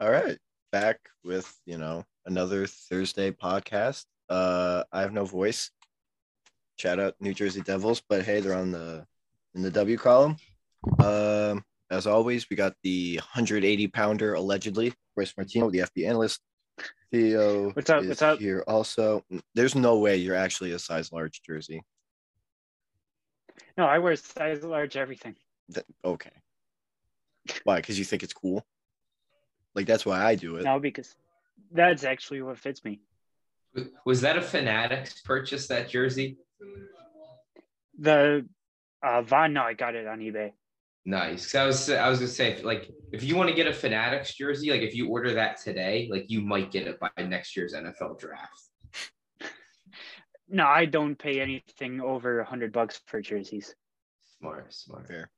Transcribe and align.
All 0.00 0.12
right, 0.12 0.38
back 0.70 1.00
with 1.24 1.52
you 1.66 1.76
know 1.76 2.04
another 2.24 2.68
Thursday 2.68 3.32
podcast. 3.32 4.04
Uh, 4.28 4.84
I 4.92 5.00
have 5.00 5.12
no 5.12 5.24
voice. 5.24 5.72
Shout 6.76 7.00
out 7.00 7.16
New 7.18 7.34
Jersey 7.34 7.62
Devils, 7.62 8.00
but 8.08 8.24
hey, 8.24 8.38
they're 8.38 8.54
on 8.54 8.70
the 8.70 9.04
in 9.56 9.62
the 9.62 9.72
W 9.72 9.96
column. 9.96 10.36
Um, 11.00 11.64
as 11.90 12.06
always, 12.06 12.48
we 12.48 12.54
got 12.54 12.74
the 12.84 13.16
180 13.16 13.88
pounder 13.88 14.34
allegedly, 14.34 14.94
Bryce 15.16 15.34
Martino, 15.36 15.68
the 15.68 15.80
FB 15.80 16.06
analyst. 16.06 16.40
Theo, 17.10 17.70
What's 17.72 17.90
up? 17.90 18.02
is 18.04 18.08
What's 18.08 18.22
up? 18.22 18.38
Here 18.38 18.62
also, 18.68 19.24
there's 19.56 19.74
no 19.74 19.98
way 19.98 20.18
you're 20.18 20.36
actually 20.36 20.70
a 20.72 20.78
size 20.78 21.10
large 21.10 21.42
jersey. 21.42 21.82
No, 23.76 23.84
I 23.84 23.98
wear 23.98 24.14
size 24.14 24.62
large 24.62 24.96
everything. 24.96 25.34
That, 25.70 25.86
okay. 26.04 26.30
Why? 27.64 27.76
Because 27.76 27.98
you 27.98 28.04
think 28.04 28.22
it's 28.22 28.32
cool? 28.32 28.64
Like 29.78 29.86
that's 29.86 30.04
why 30.04 30.20
I 30.24 30.34
do 30.34 30.56
it. 30.56 30.64
No, 30.64 30.80
because 30.80 31.14
that's 31.70 32.02
actually 32.02 32.42
what 32.42 32.58
fits 32.58 32.84
me. 32.84 32.98
Was 34.04 34.22
that 34.22 34.36
a 34.36 34.42
Fanatics 34.42 35.20
purchase 35.20 35.68
that 35.68 35.88
jersey? 35.88 36.36
The 37.96 38.44
uh 39.04 39.22
Von, 39.22 39.52
no, 39.52 39.62
I 39.62 39.74
got 39.74 39.94
it 39.94 40.08
on 40.08 40.18
eBay. 40.18 40.50
Nice. 41.04 41.52
'Cause 41.52 41.54
I 41.54 41.64
was 41.66 41.90
I 41.90 42.08
was 42.08 42.18
gonna 42.18 42.28
say 42.28 42.60
like 42.62 42.90
if 43.12 43.22
you 43.22 43.36
want 43.36 43.50
to 43.50 43.54
get 43.54 43.68
a 43.68 43.72
Fanatics 43.72 44.34
jersey, 44.34 44.70
like 44.72 44.82
if 44.82 44.96
you 44.96 45.06
order 45.10 45.34
that 45.34 45.58
today, 45.60 46.08
like 46.10 46.28
you 46.28 46.40
might 46.40 46.72
get 46.72 46.88
it 46.88 46.98
by 46.98 47.10
next 47.18 47.56
year's 47.56 47.72
NFL 47.72 48.18
draft. 48.18 48.60
No, 50.50 50.66
I 50.66 50.86
don't 50.86 51.14
pay 51.14 51.40
anything 51.42 52.00
over 52.00 52.40
a 52.40 52.44
hundred 52.44 52.72
bucks 52.72 53.00
for 53.06 53.20
jerseys. 53.20 53.76
Smart, 54.40 54.72
smart. 54.74 55.06
Fair. 55.06 55.30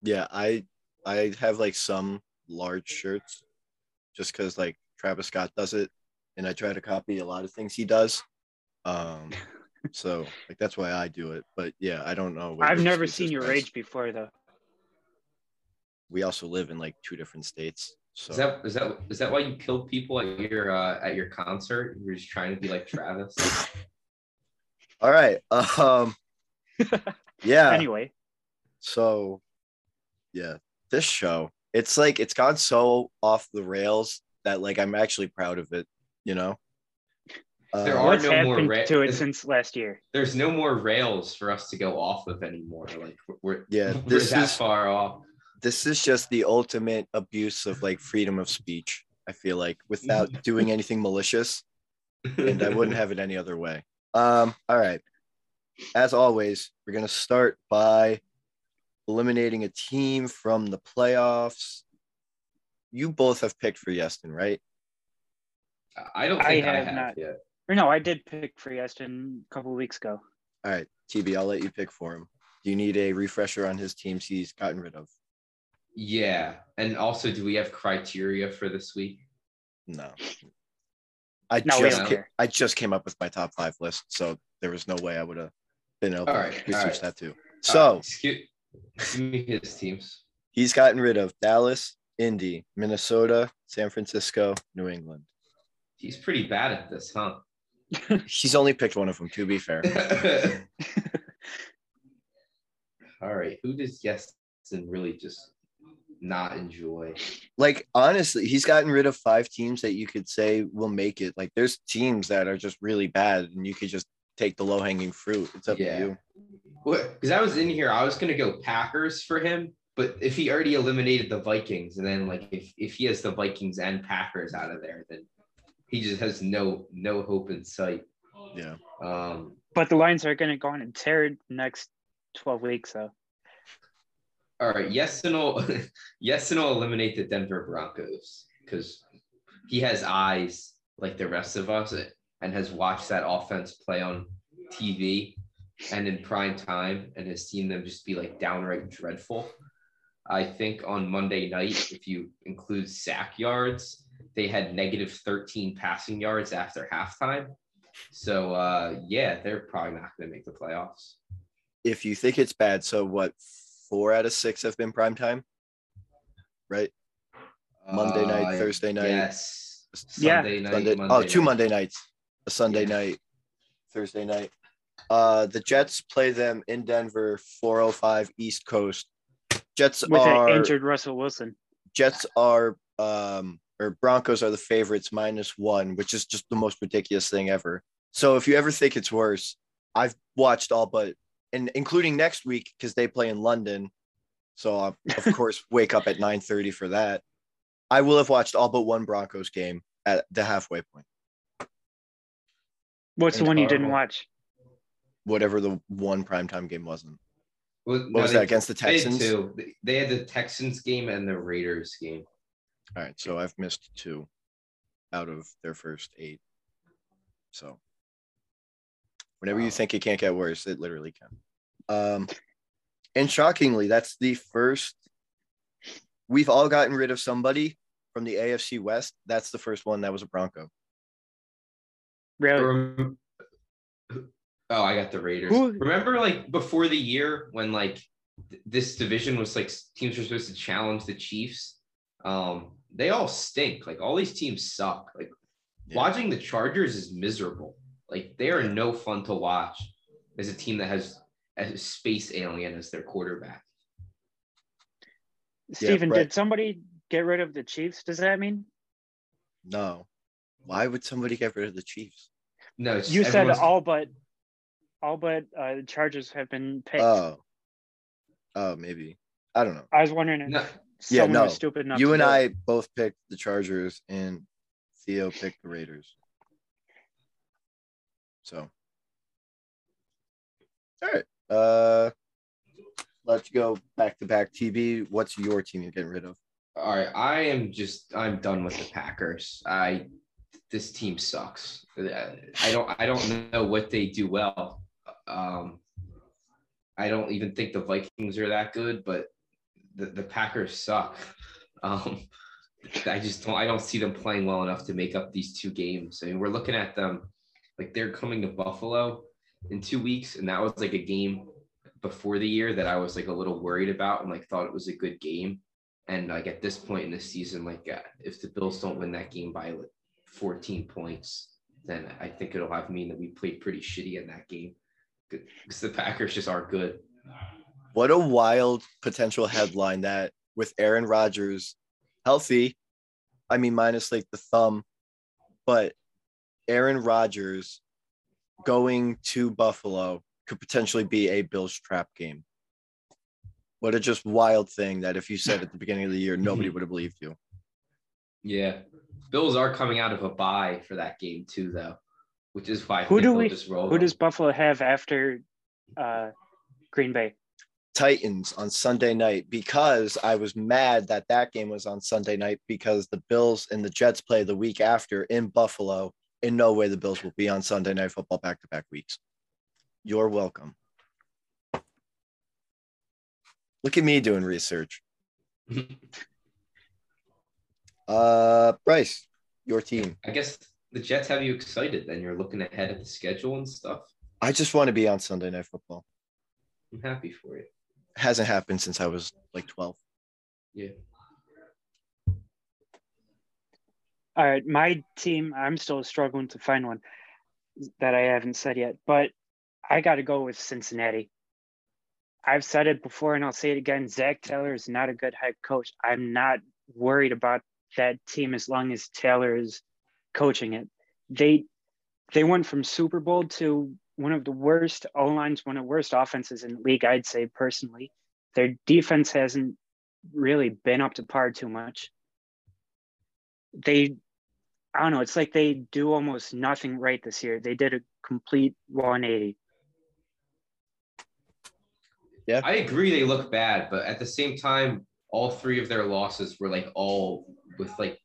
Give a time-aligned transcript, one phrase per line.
[0.00, 0.64] Yeah, I
[1.04, 3.42] I have like some large shirts
[4.14, 5.90] just because like Travis Scott does it
[6.36, 8.22] and I try to copy a lot of things he does.
[8.84, 9.30] Um
[9.92, 11.44] so like that's why I do it.
[11.56, 12.58] But yeah, I don't know.
[12.60, 13.50] I've never seen your Bryce.
[13.50, 14.28] rage before though.
[16.10, 17.94] We also live in like two different states.
[18.14, 21.14] So Is that is that is that why you killed people at your uh, at
[21.14, 21.96] your concert?
[22.00, 23.36] You were just trying to be like Travis.
[25.00, 25.38] all right.
[25.50, 26.14] Um
[27.44, 27.70] yeah.
[27.72, 28.12] Anyway,
[28.80, 29.40] So,
[30.32, 30.56] yeah,
[30.90, 35.58] this show, it's like it's gone so off the rails that like I'm actually proud
[35.58, 35.86] of it,
[36.24, 36.56] you know?
[37.72, 40.02] There Uh, are what's no more happened ra- to it since last year?
[40.12, 42.86] There's no more rails for us to go off of anymore.
[42.98, 45.22] Like we're Yeah, we're this that is- far off.
[45.62, 50.28] this is just the ultimate abuse of like freedom of speech, I feel like, without
[50.42, 51.62] doing anything malicious,
[52.38, 53.84] and I wouldn't have it any other way.
[54.14, 55.00] Um, all right.
[55.94, 58.20] As always, we're gonna start by
[59.08, 61.82] eliminating a team from the playoffs.
[62.92, 64.60] You both have picked for Yeston, right?
[66.14, 67.18] I don't I think I have, have not.
[67.18, 67.38] yet.
[67.68, 70.20] Or no, I did pick for Yeston a couple weeks ago.
[70.64, 72.26] All right, TB, I'll let you pick for him.
[72.64, 75.08] Do you need a refresher on his teams he's gotten rid of?
[75.94, 79.20] Yeah, and also, do we have criteria for this week?
[79.86, 80.10] No.
[81.48, 84.70] I No, just ca- I just came up with my top five list, so there
[84.70, 85.50] was no way I would have
[86.00, 87.00] been able to All right, research all right.
[87.00, 87.30] that too.
[87.30, 88.48] Uh, So excuse,
[88.98, 90.24] give me his teams.
[90.50, 95.22] he's gotten rid of Dallas, Indy, Minnesota, San Francisco, New England.
[95.96, 97.36] He's pretty bad at this, huh?
[98.26, 99.82] He's only picked one of them, to be fair.
[103.22, 105.50] All right, who does Yeston really just
[106.20, 107.14] not enjoy?
[107.58, 111.34] Like honestly, he's gotten rid of five teams that you could say will make it.
[111.36, 114.06] Like there's teams that are just really bad, and you could just
[114.40, 115.50] take the low hanging fruit.
[115.54, 115.98] It's up Yeah.
[115.98, 116.18] to you.
[116.84, 120.50] Because I was in here, I was gonna go Packers for him, but if he
[120.50, 124.54] already eliminated the Vikings, and then like if if he has the Vikings and Packers
[124.54, 125.26] out of there, then
[125.86, 128.04] he just has no no hope in sight.
[128.56, 128.76] Yeah.
[129.02, 131.90] Um, But the Lions are going to go on and tear it next
[132.34, 133.10] 12 weeks, so
[134.60, 135.62] all right, Yeston will
[136.24, 139.02] Yeston will eliminate the Denver Broncos because
[139.68, 141.92] he has eyes like the rest of us
[142.42, 144.26] and has watched that offense play on
[144.72, 145.34] TV
[145.92, 149.48] and in prime time and has seen them just be like downright dreadful.
[150.28, 154.04] I think on Monday night, if you include sack yards,
[154.36, 157.48] they had negative 13 passing yards after halftime.
[158.12, 161.14] So uh, yeah, they're probably not going to make the playoffs.
[161.84, 163.32] If you think it's bad, so what?
[163.88, 165.42] Four out of six have been prime time,
[166.68, 166.90] right?
[167.92, 169.88] Monday night, Uh, Thursday night, Yes.
[170.16, 170.42] Yeah.
[170.42, 170.68] Night.
[170.68, 170.94] Sunday.
[170.94, 171.44] Monday oh, two night.
[171.44, 172.09] Monday nights, a
[172.50, 172.96] Sunday Yeah.
[172.96, 173.18] night,
[173.92, 174.50] Thursday night.
[175.08, 179.06] Uh, the Jets play them in Denver, 405 East Coast.
[179.76, 181.56] Jets with are injured Russell Wilson.
[181.94, 186.76] Jets are um or Broncos are the favorites minus one, which is just the most
[186.82, 187.82] ridiculous thing ever.
[188.12, 189.56] So if you ever think it's worse,
[189.94, 191.14] I've watched all but
[191.52, 193.90] and including next week because they play in London.
[194.54, 197.22] So I'll, of course wake up at 9 for that.
[197.90, 201.06] I will have watched all but one Broncos game at the halfway point.
[203.16, 204.26] What's the one you didn't watch?
[205.24, 207.18] Whatever the one primetime game wasn't.
[207.86, 209.18] Well, What no, was that against the They had Texans?
[209.18, 209.54] two.
[209.56, 212.24] They- They had the Texans game and the Raiders game.
[212.96, 214.28] All right, so I've missed two
[215.12, 216.40] out of their first eight.
[217.52, 217.78] So
[219.40, 221.36] whenever you think it can't get worse, it literally can.
[221.88, 222.28] Um,
[223.14, 224.94] and shockingly, that's the first
[226.28, 227.76] we've all gotten rid of somebody
[228.12, 229.14] from the AFC West.
[229.26, 230.68] That's the first one that was a Bronco.
[232.40, 232.64] Really?
[232.64, 233.16] Rem-
[234.72, 235.50] Oh, I got the Raiders.
[235.50, 238.00] Who- Remember, like before the year when like
[238.50, 241.80] th- this division was like teams were supposed to challenge the Chiefs.
[242.24, 243.86] Um, they all stink.
[243.88, 245.10] Like all these teams suck.
[245.16, 245.28] Like
[245.88, 245.96] Yeah.
[245.96, 247.76] watching the Chargers is miserable.
[248.08, 249.76] Like they are no fun to watch
[250.38, 251.18] as a team that has
[251.56, 253.64] a space alien as their quarterback.
[255.72, 256.18] Steven, right.
[256.18, 258.02] did somebody get rid of the Chiefs?
[258.04, 258.64] Does that mean
[259.64, 260.06] No.
[260.64, 262.30] Why would somebody get rid of the Chiefs?
[262.78, 264.08] No, it's you said all but
[265.02, 267.02] all but uh, the Chargers have been picked?
[267.02, 267.42] Oh.
[268.54, 269.18] Oh, maybe.
[269.54, 269.86] I don't know.
[269.92, 270.64] I was wondering if No,
[271.10, 271.44] Yeah, no.
[271.44, 272.00] was stupid enough.
[272.00, 272.30] You to and do it.
[272.30, 274.42] I both picked the Chargers and
[275.06, 276.16] Theo picked the Raiders.
[278.42, 278.68] So.
[281.02, 281.24] All right.
[281.48, 282.10] Uh
[283.24, 285.06] let's go back to back TV.
[285.08, 286.36] What's your team you're getting rid of?
[286.76, 289.62] All right, I am just I'm done with the Packers.
[289.66, 290.06] I
[290.70, 291.84] this team sucks.
[291.98, 294.82] I don't I don't know what they do well.
[295.26, 295.80] Um
[296.96, 299.28] I don't even think the Vikings are that good, but
[299.96, 301.16] the, the Packers suck.
[301.82, 302.28] Um
[303.06, 305.70] I just don't I don't see them playing well enough to make up these two
[305.70, 306.22] games.
[306.22, 307.28] I mean, we're looking at them
[307.78, 309.22] like they're coming to Buffalo
[309.70, 311.48] in two weeks, and that was like a game
[312.02, 314.72] before the year that I was like a little worried about and like thought it
[314.72, 315.60] was a good game.
[316.08, 319.12] And like at this point in the season, like uh, if the Bills don't win
[319.12, 319.90] that game by like
[320.30, 321.48] 14 points,
[321.84, 324.74] then I think it'll have mean that we played pretty shitty in that game
[325.30, 327.00] because the Packers just aren't good.
[327.92, 331.76] What a wild potential headline that with Aaron Rodgers
[332.24, 332.76] healthy,
[333.48, 334.84] I mean minus like the thumb,
[335.66, 335.94] but
[336.68, 337.80] Aaron Rodgers
[338.64, 342.44] going to Buffalo could potentially be a Bills trap game.
[343.80, 346.36] What a just wild thing that if you said at the beginning of the year,
[346.36, 347.34] nobody would have believed you.
[348.42, 348.78] Yeah,
[349.30, 351.96] Bills are coming out of a bye for that game too, though,
[352.52, 354.00] which is why Who do we- just roll Who them.
[354.00, 355.40] does Buffalo have after
[355.96, 356.30] uh,
[356.90, 357.34] Green Bay?
[357.94, 362.60] Titans on Sunday night because I was mad that that game was on Sunday night
[362.68, 366.12] because the Bills and the Jets play the week after in Buffalo.
[366.42, 369.18] In no way the Bills will be on Sunday night football back to back weeks.
[370.04, 370.74] You're welcome.
[373.84, 375.02] Look at me doing research.
[378.10, 379.28] Uh, Bryce,
[379.64, 380.16] your team.
[380.24, 380.58] I guess
[380.90, 382.06] the Jets have you excited.
[382.08, 384.00] Then you're looking ahead at the schedule and stuff.
[384.42, 386.04] I just want to be on Sunday night football.
[386.92, 387.64] I'm happy for you.
[388.16, 389.94] Hasn't happened since I was like 12.
[390.74, 390.88] Yeah.
[394.36, 397.00] All right, my team, I'm still struggling to find one
[398.00, 399.30] that I haven't said yet, but
[399.88, 401.30] I got to go with Cincinnati.
[402.44, 404.08] I've said it before and I'll say it again.
[404.08, 405.92] Zac Taylor is not a good head coach.
[406.02, 406.58] I'm not
[406.94, 407.60] worried about
[407.96, 409.82] that team as long as Taylor is
[410.34, 410.88] coaching it.
[411.28, 411.64] They
[412.32, 415.88] they went from Super Bowl to one of the worst O lines, one of the
[415.88, 418.12] worst offenses in the league, I'd say personally.
[418.54, 419.76] Their defense hasn't
[420.34, 422.10] really been up to par too much
[423.72, 424.16] they
[424.92, 427.60] I don't know, it's like they do almost nothing right this year.
[427.60, 429.56] They did a complete 180.
[432.48, 432.60] Yeah.
[432.64, 436.58] I agree they look bad, but at the same time, all three of their losses
[436.58, 438.18] were like all with like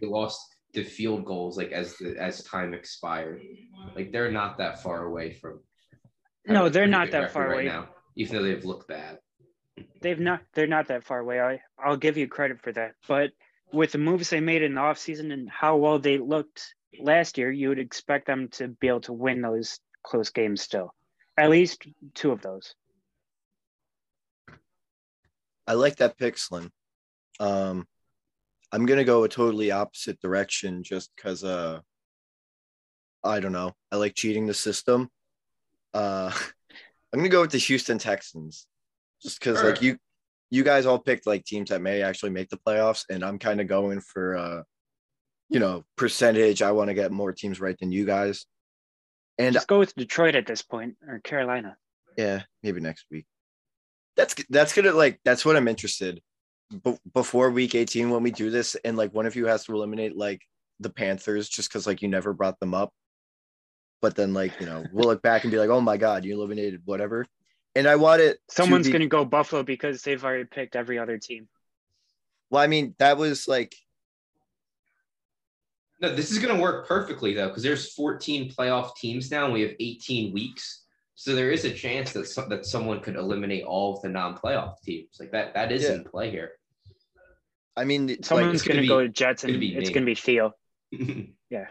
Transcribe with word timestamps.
they 0.00 0.06
lost 0.06 0.38
the 0.74 0.84
field 0.84 1.24
goals 1.24 1.56
like 1.56 1.72
as 1.72 1.96
the 1.96 2.16
as 2.18 2.44
time 2.44 2.74
expired. 2.74 3.40
Like 3.96 4.12
they're 4.12 4.30
not 4.30 4.58
that 4.58 4.82
far 4.82 5.04
away 5.04 5.32
from 5.32 5.60
No, 6.46 6.68
they're 6.68 6.86
not 6.86 7.10
that 7.10 7.32
far 7.32 7.48
right 7.48 7.54
away. 7.54 7.64
now, 7.64 7.88
even 8.16 8.36
though 8.36 8.42
they've 8.42 8.64
looked 8.64 8.86
bad. 8.86 9.18
They've 10.00 10.20
not 10.20 10.40
they're 10.54 10.66
not 10.68 10.88
that 10.88 11.04
far 11.04 11.18
away. 11.18 11.40
I 11.40 11.60
I'll 11.82 11.96
give 11.96 12.16
you 12.16 12.28
credit 12.28 12.60
for 12.62 12.72
that. 12.72 12.92
But 13.08 13.30
with 13.72 13.92
the 13.92 13.98
moves 13.98 14.30
they 14.30 14.40
made 14.40 14.62
in 14.62 14.74
the 14.74 14.80
offseason 14.80 15.32
and 15.32 15.48
how 15.50 15.76
well 15.76 15.98
they 15.98 16.18
looked 16.18 16.74
last 17.00 17.38
year, 17.38 17.50
you 17.50 17.70
would 17.70 17.78
expect 17.78 18.26
them 18.26 18.48
to 18.52 18.68
be 18.68 18.88
able 18.88 19.00
to 19.02 19.12
win 19.12 19.42
those 19.42 19.80
close 20.02 20.30
games 20.30 20.62
still. 20.62 20.94
At 21.36 21.50
least 21.50 21.86
two 22.14 22.30
of 22.32 22.42
those. 22.42 22.74
I 25.66 25.74
like 25.74 25.96
that 25.96 26.16
pick, 26.16 26.38
Slim. 26.38 26.70
Um, 27.40 27.86
I'm 28.72 28.86
gonna 28.86 29.04
go 29.04 29.24
a 29.24 29.28
totally 29.28 29.70
opposite 29.70 30.20
direction 30.20 30.82
just 30.82 31.10
because 31.16 31.44
uh, 31.44 31.80
I 33.24 33.40
don't 33.40 33.52
know. 33.52 33.72
I 33.90 33.96
like 33.96 34.14
cheating 34.14 34.46
the 34.46 34.54
system. 34.54 35.08
Uh, 35.94 36.30
I'm 37.12 37.20
gonna 37.20 37.28
go 37.30 37.40
with 37.40 37.52
the 37.52 37.58
Houston 37.58 37.98
Texans, 37.98 38.66
just 39.22 39.40
because 39.40 39.62
like 39.62 39.80
you, 39.80 39.96
you 40.50 40.62
guys 40.62 40.84
all 40.84 40.98
picked 40.98 41.26
like 41.26 41.44
teams 41.44 41.70
that 41.70 41.80
may 41.80 42.02
actually 42.02 42.30
make 42.30 42.50
the 42.50 42.58
playoffs, 42.58 43.04
and 43.08 43.24
I'm 43.24 43.38
kind 43.38 43.60
of 43.60 43.66
going 43.66 44.00
for 44.00 44.36
uh, 44.36 44.62
you 45.48 45.60
know, 45.60 45.84
percentage. 45.96 46.60
I 46.60 46.72
want 46.72 46.88
to 46.88 46.94
get 46.94 47.10
more 47.10 47.32
teams 47.32 47.60
right 47.60 47.78
than 47.78 47.90
you 47.90 48.04
guys, 48.04 48.44
and 49.38 49.54
Just 49.54 49.68
go 49.68 49.78
with 49.78 49.94
Detroit 49.94 50.34
at 50.34 50.46
this 50.46 50.62
point 50.62 50.96
or 51.06 51.20
Carolina. 51.20 51.76
yeah, 52.18 52.42
maybe 52.62 52.80
next 52.80 53.06
week. 53.10 53.24
That's 54.16 54.34
that's 54.50 54.74
gonna 54.74 54.92
like 54.92 55.20
that's 55.24 55.44
what 55.44 55.56
I'm 55.56 55.68
interested. 55.68 56.20
Be- 56.84 56.98
before 57.14 57.50
week 57.50 57.74
18, 57.74 58.10
when 58.10 58.22
we 58.22 58.30
do 58.30 58.50
this, 58.50 58.74
and 58.84 58.96
like 58.96 59.14
one 59.14 59.26
of 59.26 59.36
you 59.36 59.46
has 59.46 59.64
to 59.64 59.74
eliminate 59.74 60.16
like 60.16 60.42
the 60.80 60.90
Panthers 60.90 61.48
just 61.48 61.68
because 61.70 61.86
like 61.86 62.02
you 62.02 62.08
never 62.08 62.32
brought 62.32 62.60
them 62.60 62.74
up. 62.74 62.92
But 64.02 64.14
then 64.14 64.34
like 64.34 64.52
you 64.60 64.66
know 64.66 64.84
we'll 64.92 65.06
look 65.08 65.22
back 65.22 65.44
and 65.44 65.50
be 65.50 65.58
like, 65.58 65.70
oh 65.70 65.80
my 65.80 65.96
god, 65.96 66.24
you 66.24 66.34
eliminated 66.34 66.82
whatever. 66.84 67.26
And 67.74 67.86
I 67.88 67.96
want 67.96 68.20
it. 68.20 68.38
to 68.48 68.54
Someone's 68.54 68.86
be- 68.86 68.92
going 68.92 69.02
to 69.02 69.08
go 69.08 69.24
Buffalo 69.24 69.62
because 69.62 70.02
they've 70.02 70.22
already 70.24 70.44
picked 70.44 70.76
every 70.76 70.98
other 70.98 71.16
team. 71.18 71.48
Well, 72.50 72.62
I 72.62 72.66
mean 72.66 72.94
that 72.98 73.16
was 73.18 73.46
like 73.48 73.74
No, 76.00 76.14
this 76.14 76.30
is 76.30 76.38
going 76.38 76.54
to 76.54 76.60
work 76.60 76.86
perfectly 76.86 77.34
though, 77.34 77.48
because 77.48 77.62
there's 77.62 77.92
14 77.94 78.50
playoff 78.52 78.94
teams 78.96 79.30
now, 79.30 79.44
and 79.46 79.52
we 79.54 79.62
have 79.62 79.72
18 79.80 80.32
weeks. 80.32 80.84
So 81.14 81.34
there 81.34 81.50
is 81.50 81.64
a 81.64 81.72
chance 81.72 82.12
that 82.12 82.26
some, 82.28 82.48
that 82.50 82.64
someone 82.64 83.00
could 83.00 83.16
eliminate 83.16 83.64
all 83.64 83.96
of 83.96 84.02
the 84.02 84.08
non-playoff 84.08 84.80
teams. 84.84 85.16
Like 85.18 85.32
that, 85.32 85.52
that 85.54 85.72
is 85.72 85.82
Yeah. 85.82 85.94
in 85.94 86.04
play 86.04 86.30
here. 86.30 86.52
I 87.78 87.84
mean 87.84 88.22
Someone's 88.22 88.62
gonna 88.62 88.76
going 88.76 88.82
to 88.82 88.88
go 88.88 89.02
to 89.02 89.08
Jets 89.08 89.44
and 89.44 89.52
gonna 89.54 89.78
it's 89.78 89.90
going 89.90 90.02
to 90.02 90.06
be 90.06 90.14
Theo. 90.14 90.52
yeah. 91.50 91.66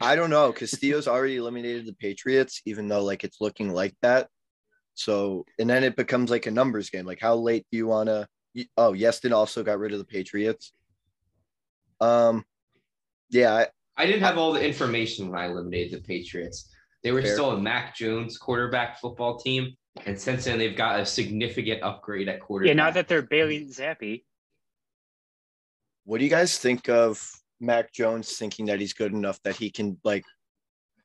I 0.00 0.14
don't 0.14 0.30
know 0.30 0.52
because 0.52 0.72
Theo's 0.72 1.08
already 1.08 1.36
eliminated 1.36 1.86
the 1.86 1.94
Patriots, 1.94 2.62
even 2.66 2.86
though 2.86 3.02
like 3.02 3.24
it's 3.24 3.40
looking 3.40 3.72
like 3.72 3.94
that. 4.02 4.28
So 4.94 5.46
and 5.58 5.68
then 5.68 5.84
it 5.84 5.96
becomes 5.96 6.30
like 6.30 6.46
a 6.46 6.50
numbers 6.50 6.90
game. 6.90 7.06
Like 7.06 7.20
how 7.20 7.34
late 7.34 7.66
do 7.70 7.78
you 7.78 7.86
want 7.86 8.08
to? 8.08 8.28
Oh, 8.76 8.92
Yeston 8.92 9.32
also 9.32 9.62
got 9.62 9.78
rid 9.78 9.92
of 9.92 9.98
the 9.98 10.04
Patriots. 10.04 10.72
Um, 12.00 12.44
yeah, 13.30 13.54
I, 13.54 13.66
I 13.96 14.06
didn't 14.06 14.22
have 14.22 14.38
all 14.38 14.52
the 14.52 14.64
information 14.64 15.28
when 15.28 15.40
I 15.40 15.46
eliminated 15.46 15.92
the 15.92 16.06
Patriots. 16.06 16.70
They 17.02 17.12
were 17.12 17.22
Fair. 17.22 17.32
still 17.32 17.50
a 17.52 17.60
Mac 17.60 17.94
Jones 17.94 18.38
quarterback 18.38 19.00
football 19.00 19.38
team, 19.38 19.74
and 20.06 20.18
since 20.18 20.44
then 20.44 20.58
they've 20.58 20.76
got 20.76 21.00
a 21.00 21.06
significant 21.06 21.82
upgrade 21.82 22.28
at 22.28 22.40
quarterback. 22.40 22.68
Yeah, 22.68 22.82
now 22.82 22.90
that 22.90 23.08
they're 23.08 23.22
Bailey 23.22 23.66
Zappe. 23.66 24.24
What 26.08 26.20
do 26.20 26.24
you 26.24 26.30
guys 26.30 26.56
think 26.56 26.88
of 26.88 27.22
Mac 27.60 27.92
Jones 27.92 28.38
thinking 28.38 28.64
that 28.66 28.80
he's 28.80 28.94
good 28.94 29.12
enough 29.12 29.42
that 29.42 29.56
he 29.56 29.68
can 29.68 29.98
like 30.04 30.24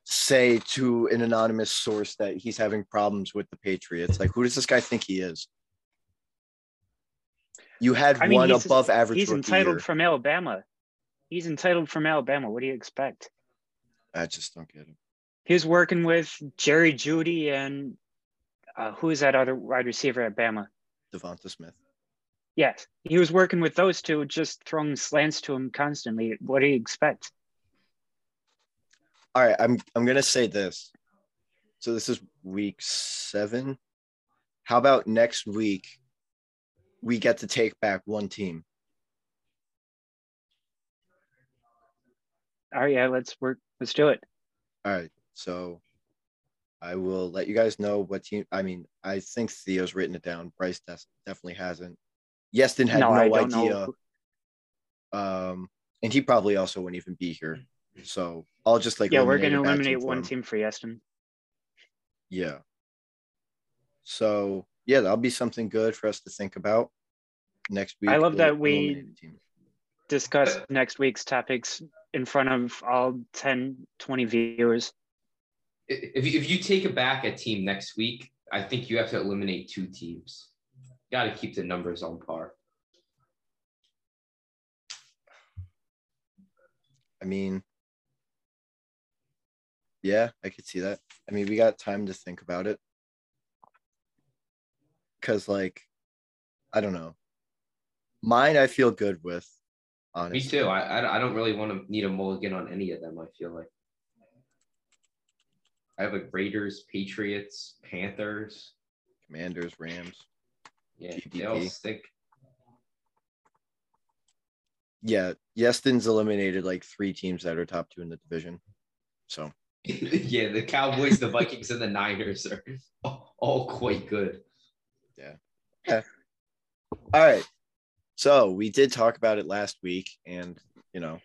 say 0.06 0.60
to 0.60 1.08
an 1.08 1.22
anonymous 1.22 1.72
source 1.72 2.16
that 2.16 2.38
he's 2.38 2.56
having 2.56 2.86
problems 2.86 3.34
with 3.34 3.50
the 3.50 3.58
Patriots? 3.58 4.18
Like, 4.18 4.32
who 4.34 4.44
does 4.44 4.56
this 4.56 4.66
guy 4.66 4.80
think 4.80 5.04
he 5.04 5.20
is? 5.20 5.50
You 7.82 7.94
had 7.96 8.22
I 8.22 8.28
mean, 8.28 8.40
one 8.40 8.52
above 8.52 8.90
average. 8.90 9.20
He's 9.20 9.32
entitled 9.32 9.76
year. 9.76 9.80
from 9.82 10.00
Alabama. 10.00 10.64
He's 11.28 11.48
entitled 11.48 11.90
from 11.90 12.06
Alabama. 12.06 12.50
What 12.50 12.62
do 12.62 12.68
you 12.68 12.74
expect? 12.74 13.30
I 14.14 14.26
just 14.26 14.56
don't 14.56 14.72
get 14.72 14.84
it. 14.84 14.96
He's 15.44 15.66
working 15.66 16.06
with 16.06 16.34
Jerry 16.56 16.94
Jeudy 16.94 17.52
and 17.52 17.98
uh, 18.78 18.94
who 18.94 19.10
is 19.10 19.20
that 19.20 19.36
other 19.36 19.54
wide 19.54 19.86
receiver 19.86 20.22
at 20.22 20.38
Bama? 20.38 20.68
DeVonta 21.14 21.50
Smith. 21.50 21.74
Yes, 22.56 22.86
he 23.04 23.18
was 23.18 23.32
working 23.32 23.62
with 23.62 23.76
those 23.76 24.02
two, 24.02 24.26
just 24.26 24.64
throwing 24.66 24.96
slants 24.96 25.42
to 25.42 25.54
him 25.54 25.72
constantly. 25.72 26.38
What 26.40 26.60
do 26.60 26.68
you 26.68 26.76
expect? 26.76 27.32
All 29.34 29.44
right, 29.44 29.56
I'm 29.60 29.80
I'm 29.96 30.06
gonna 30.06 30.22
say 30.22 30.48
this. 30.48 30.92
So 31.80 31.94
this 31.94 32.10
is 32.10 32.22
week 32.44 32.78
seven. 32.80 33.78
How 34.64 34.78
about 34.78 35.08
next 35.08 35.48
week? 35.48 35.88
We 37.02 37.18
get 37.18 37.40
to 37.40 37.48
take 37.48 37.78
back 37.82 38.02
one 38.06 38.30
team. 38.30 38.64
All 42.74 42.82
right, 42.82 42.94
yeah, 42.94 43.08
let's 43.08 43.36
work. 43.42 43.60
Let's 43.80 43.94
do 43.94 44.10
it. 44.10 44.24
All 44.86 44.94
right. 44.94 45.12
So 45.34 45.82
I 46.82 46.96
will 46.96 47.32
let 47.32 47.48
you 47.48 47.56
guys 47.56 47.80
know 47.80 48.00
what 48.00 48.24
team. 48.24 48.46
I 48.52 48.62
mean, 48.62 48.86
I 49.04 49.20
think 49.20 49.52
Theo's 49.52 49.96
written 49.96 50.16
it 50.16 50.22
down. 50.22 50.54
Bryce 50.58 50.82
des- 50.88 50.98
definitely 51.26 51.56
hasn't. 51.56 51.98
Yeston 52.56 52.88
had 52.88 53.00
no, 53.00 53.14
no, 53.14 53.36
idea. 53.36 53.88
Um, 55.12 55.70
and 56.02 56.12
he 56.12 56.22
probably 56.22 56.58
also 56.58 56.82
wouldn't 56.82 57.02
even 57.02 57.16
be 57.16 57.34
here. 57.34 57.60
So 58.04 58.46
I'll 58.66 58.80
just 58.80 59.00
like 59.00 59.12
yeah, 59.12 59.24
we're 59.24 59.38
going 59.38 59.54
to 59.54 59.60
eliminate 59.60 60.02
for 60.02 60.08
one 60.08 60.18
him. 60.20 60.24
team 60.24 60.44
for 60.44 60.58
Yeston. 60.58 61.00
Yeah. 62.30 62.60
So 64.04 64.66
yeah, 64.86 65.02
that'll 65.02 65.18
be 65.18 65.30
something 65.30 65.70
good 65.70 65.96
for 65.96 66.08
us 66.08 66.20
to 66.22 66.30
think 66.30 66.56
about 66.56 66.92
next 67.70 67.98
week. 68.02 68.10
I 68.10 68.18
love 68.18 68.34
we'll 68.34 68.40
that 68.40 68.58
we- 68.58 68.76
eliminate 68.76 69.06
a 69.12 69.22
team. 69.22 69.40
Discuss 70.10 70.60
next 70.70 71.00
week's 71.00 71.24
topics 71.24 71.82
in 72.14 72.26
front 72.26 72.50
of 72.50 72.84
all 72.88 73.22
10, 73.34 73.88
20 74.00 74.26
viewers. 74.26 74.92
if 75.88 76.26
you, 76.26 76.40
if 76.40 76.50
you 76.50 76.60
take 76.60 76.86
it 76.86 76.94
back 76.94 77.24
a 77.24 77.34
team 77.36 77.66
next 77.66 77.98
week, 77.98 78.32
I 78.52 78.62
think 78.62 78.90
you 78.90 78.98
have 78.98 79.10
to 79.12 79.20
eliminate 79.20 79.70
two 79.70 79.88
teams. 79.88 80.50
Got 81.14 81.26
to 81.26 81.32
keep 81.36 81.54
the 81.54 81.64
numbers 81.64 82.02
on 82.02 82.18
par. 82.18 82.54
I 87.22 87.26
mean, 87.26 87.62
yeah, 90.02 90.32
I 90.44 90.50
could 90.50 90.66
see 90.66 90.80
that. 90.80 90.98
I 91.30 91.34
mean, 91.36 91.46
we 91.46 91.56
got 91.56 91.78
time 91.78 92.08
to 92.08 92.16
think 92.16 92.42
about 92.42 92.66
it. 92.66 92.80
Cause 95.22 95.48
like, 95.48 95.82
I 96.74 96.82
don't 96.82 96.94
know. 96.94 97.14
Mine 98.24 98.58
I 98.58 98.66
feel 98.66 98.90
good 98.90 99.20
with, 99.24 99.48
Me 100.32 100.42
too. 100.42 100.66
I, 100.66 100.80
I 100.80 101.18
I 101.18 101.20
don't 101.20 101.36
really 101.36 101.54
want 101.54 101.72
to 101.72 101.92
need 101.92 102.06
a 102.06 102.10
mulligan 102.10 102.54
on 102.54 102.74
any 102.74 102.90
of 102.90 103.02
them. 103.02 103.20
I 103.20 103.26
feel 103.38 103.54
like 103.54 103.70
I 106.00 106.04
have 106.04 106.14
like 106.14 106.30
Raiders, 106.32 106.86
Patriots, 106.92 107.76
Panthers. 107.84 108.74
Commanders, 109.28 109.74
Rams. 109.80 110.16
Yeah, 111.04 111.18
they 111.34 111.46
all 111.46 111.62
stick. 111.64 112.06
Yeah, 115.02 115.34
Yeston's 115.58 116.08
eliminated 116.08 116.64
like 116.64 116.86
three 116.86 117.12
teams 117.12 117.44
that 117.44 117.58
are 117.58 117.66
top 117.66 117.90
two 117.90 118.02
in 118.02 118.08
the 118.08 118.16
division. 118.16 118.62
So 119.28 119.52
yeah, 119.84 120.54
the 120.54 120.62
Cowboys, 120.62 121.20
the 121.20 121.28
Vikings, 121.28 121.72
and 121.72 121.82
the 121.82 121.88
Niners 121.88 122.48
are 122.48 122.64
all 123.38 123.68
quite 123.68 124.08
good. 124.08 124.40
Yeah. 125.18 125.34
yeah. 125.86 126.02
All 127.14 127.22
right. 127.22 127.46
So 128.16 128.52
we 128.52 128.70
did 128.70 128.94
talk 128.94 129.18
about 129.18 129.40
it 129.40 129.46
last 129.46 129.80
week, 129.84 130.10
and 130.26 130.58
you 130.94 131.02
know, 131.02 131.20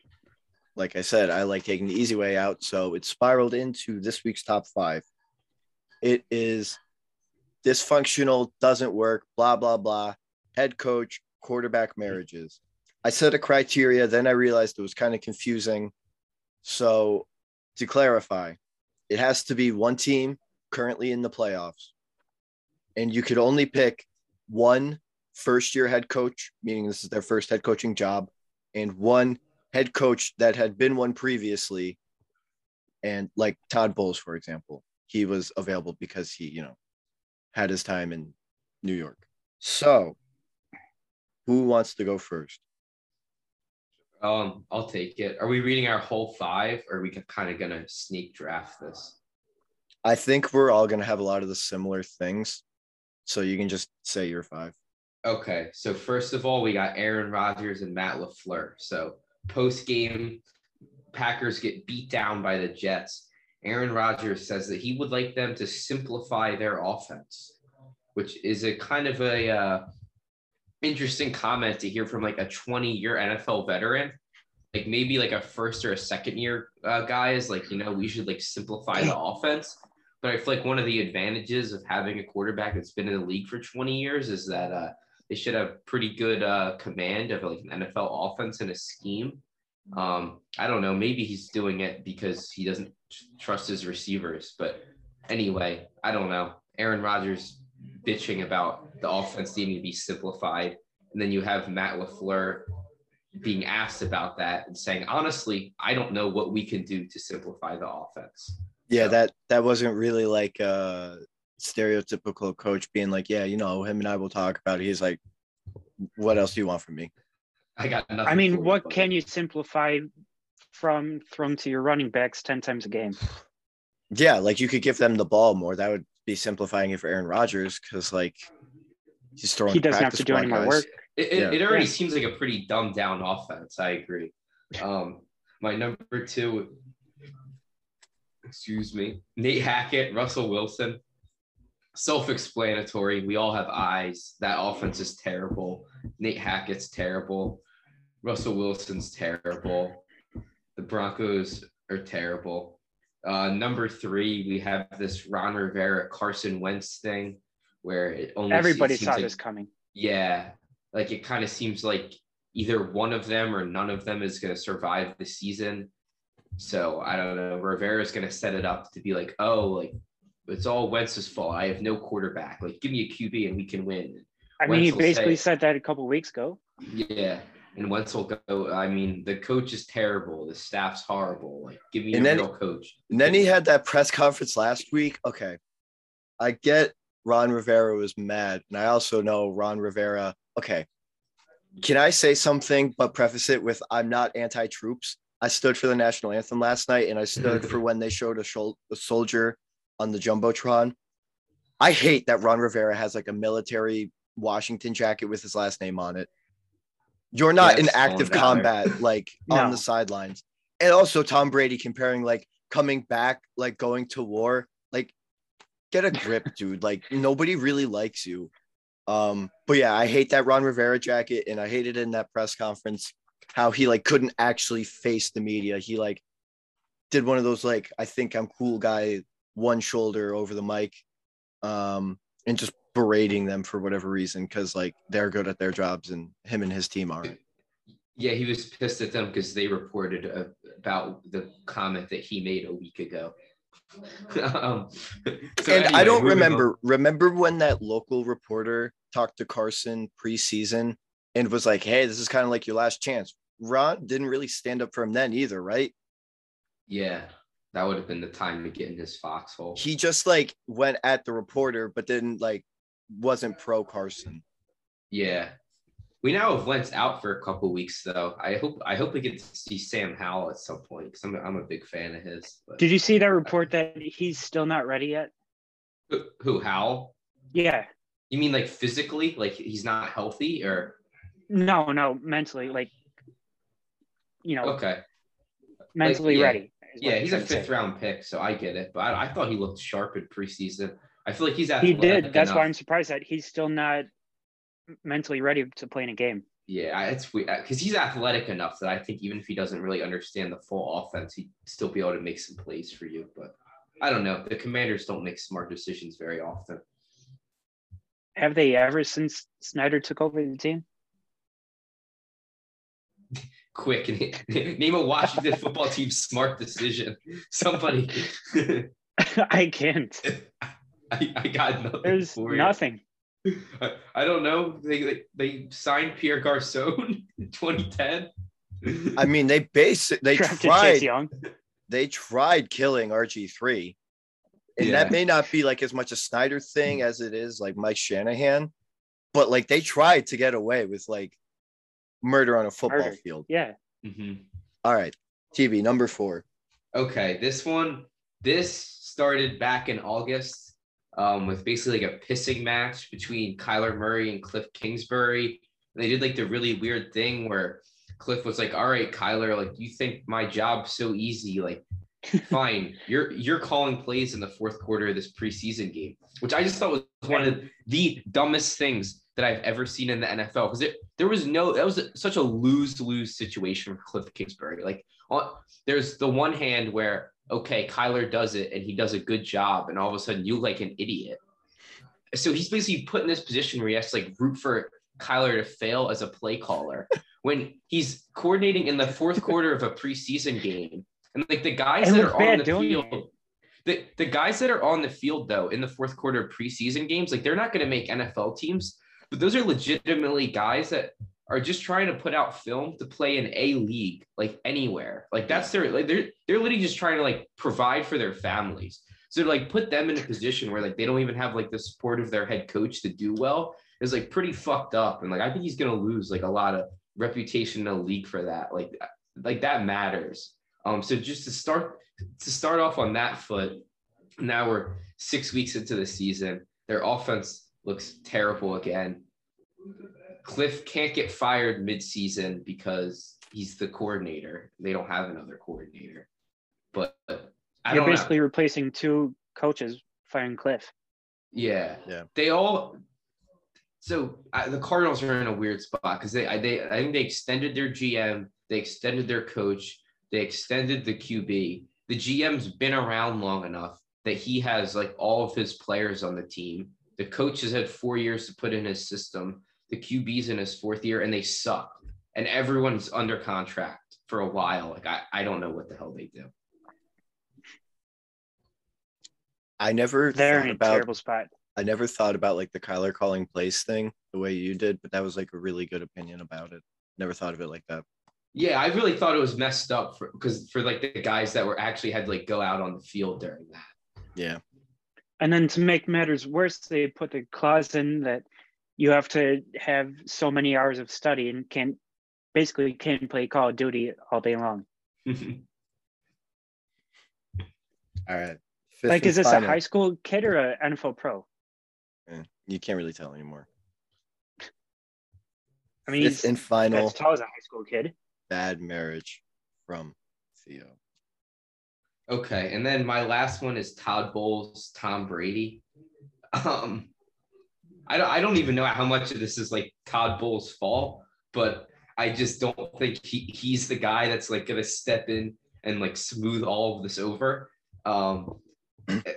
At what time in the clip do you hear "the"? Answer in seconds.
1.87-1.95, 21.21-21.31, 51.49-51.55, 62.59-62.69, 79.03-79.17, 80.85-81.01, 83.21-83.27, 99.01-99.11, 107.77-107.89, 125.17-125.25, 150.79-150.85, 165.19-165.25, 179.25-179.37, 180.47-180.55, 195.87-195.95, 200.11-200.19, 209.71-209.77, 225.31-225.41, 230.55-230.63, 241.31-241.49, 258.21-258.27, 261.25-261.33, 300.53-300.59, 304.49-304.57, 310.43-310.57, 356.37-356.47, 364.41-364.49, 367.87-368.23, 370.21-370.27, 376.17-376.29, 388.97-389.07, 391.63-391.75, 392.59-392.65, 393.85-394.05, 394.17-394.27, 395.03-395.09, 395.81-395.89, 411.71-411.79, 417.97-418.03, 425.95-426.07, 433.77-433.87, 444.71-444.79, 451.05-451.15, 452.09-452.17, 456.37-456.43, 457.19-457.27, 459.91-459.97, 465.89-465.97, 472.73-472.81, 474.33-474.39, 481.01-481.23, 482.95-483.01, 487.31-487.47, 523.87-523.97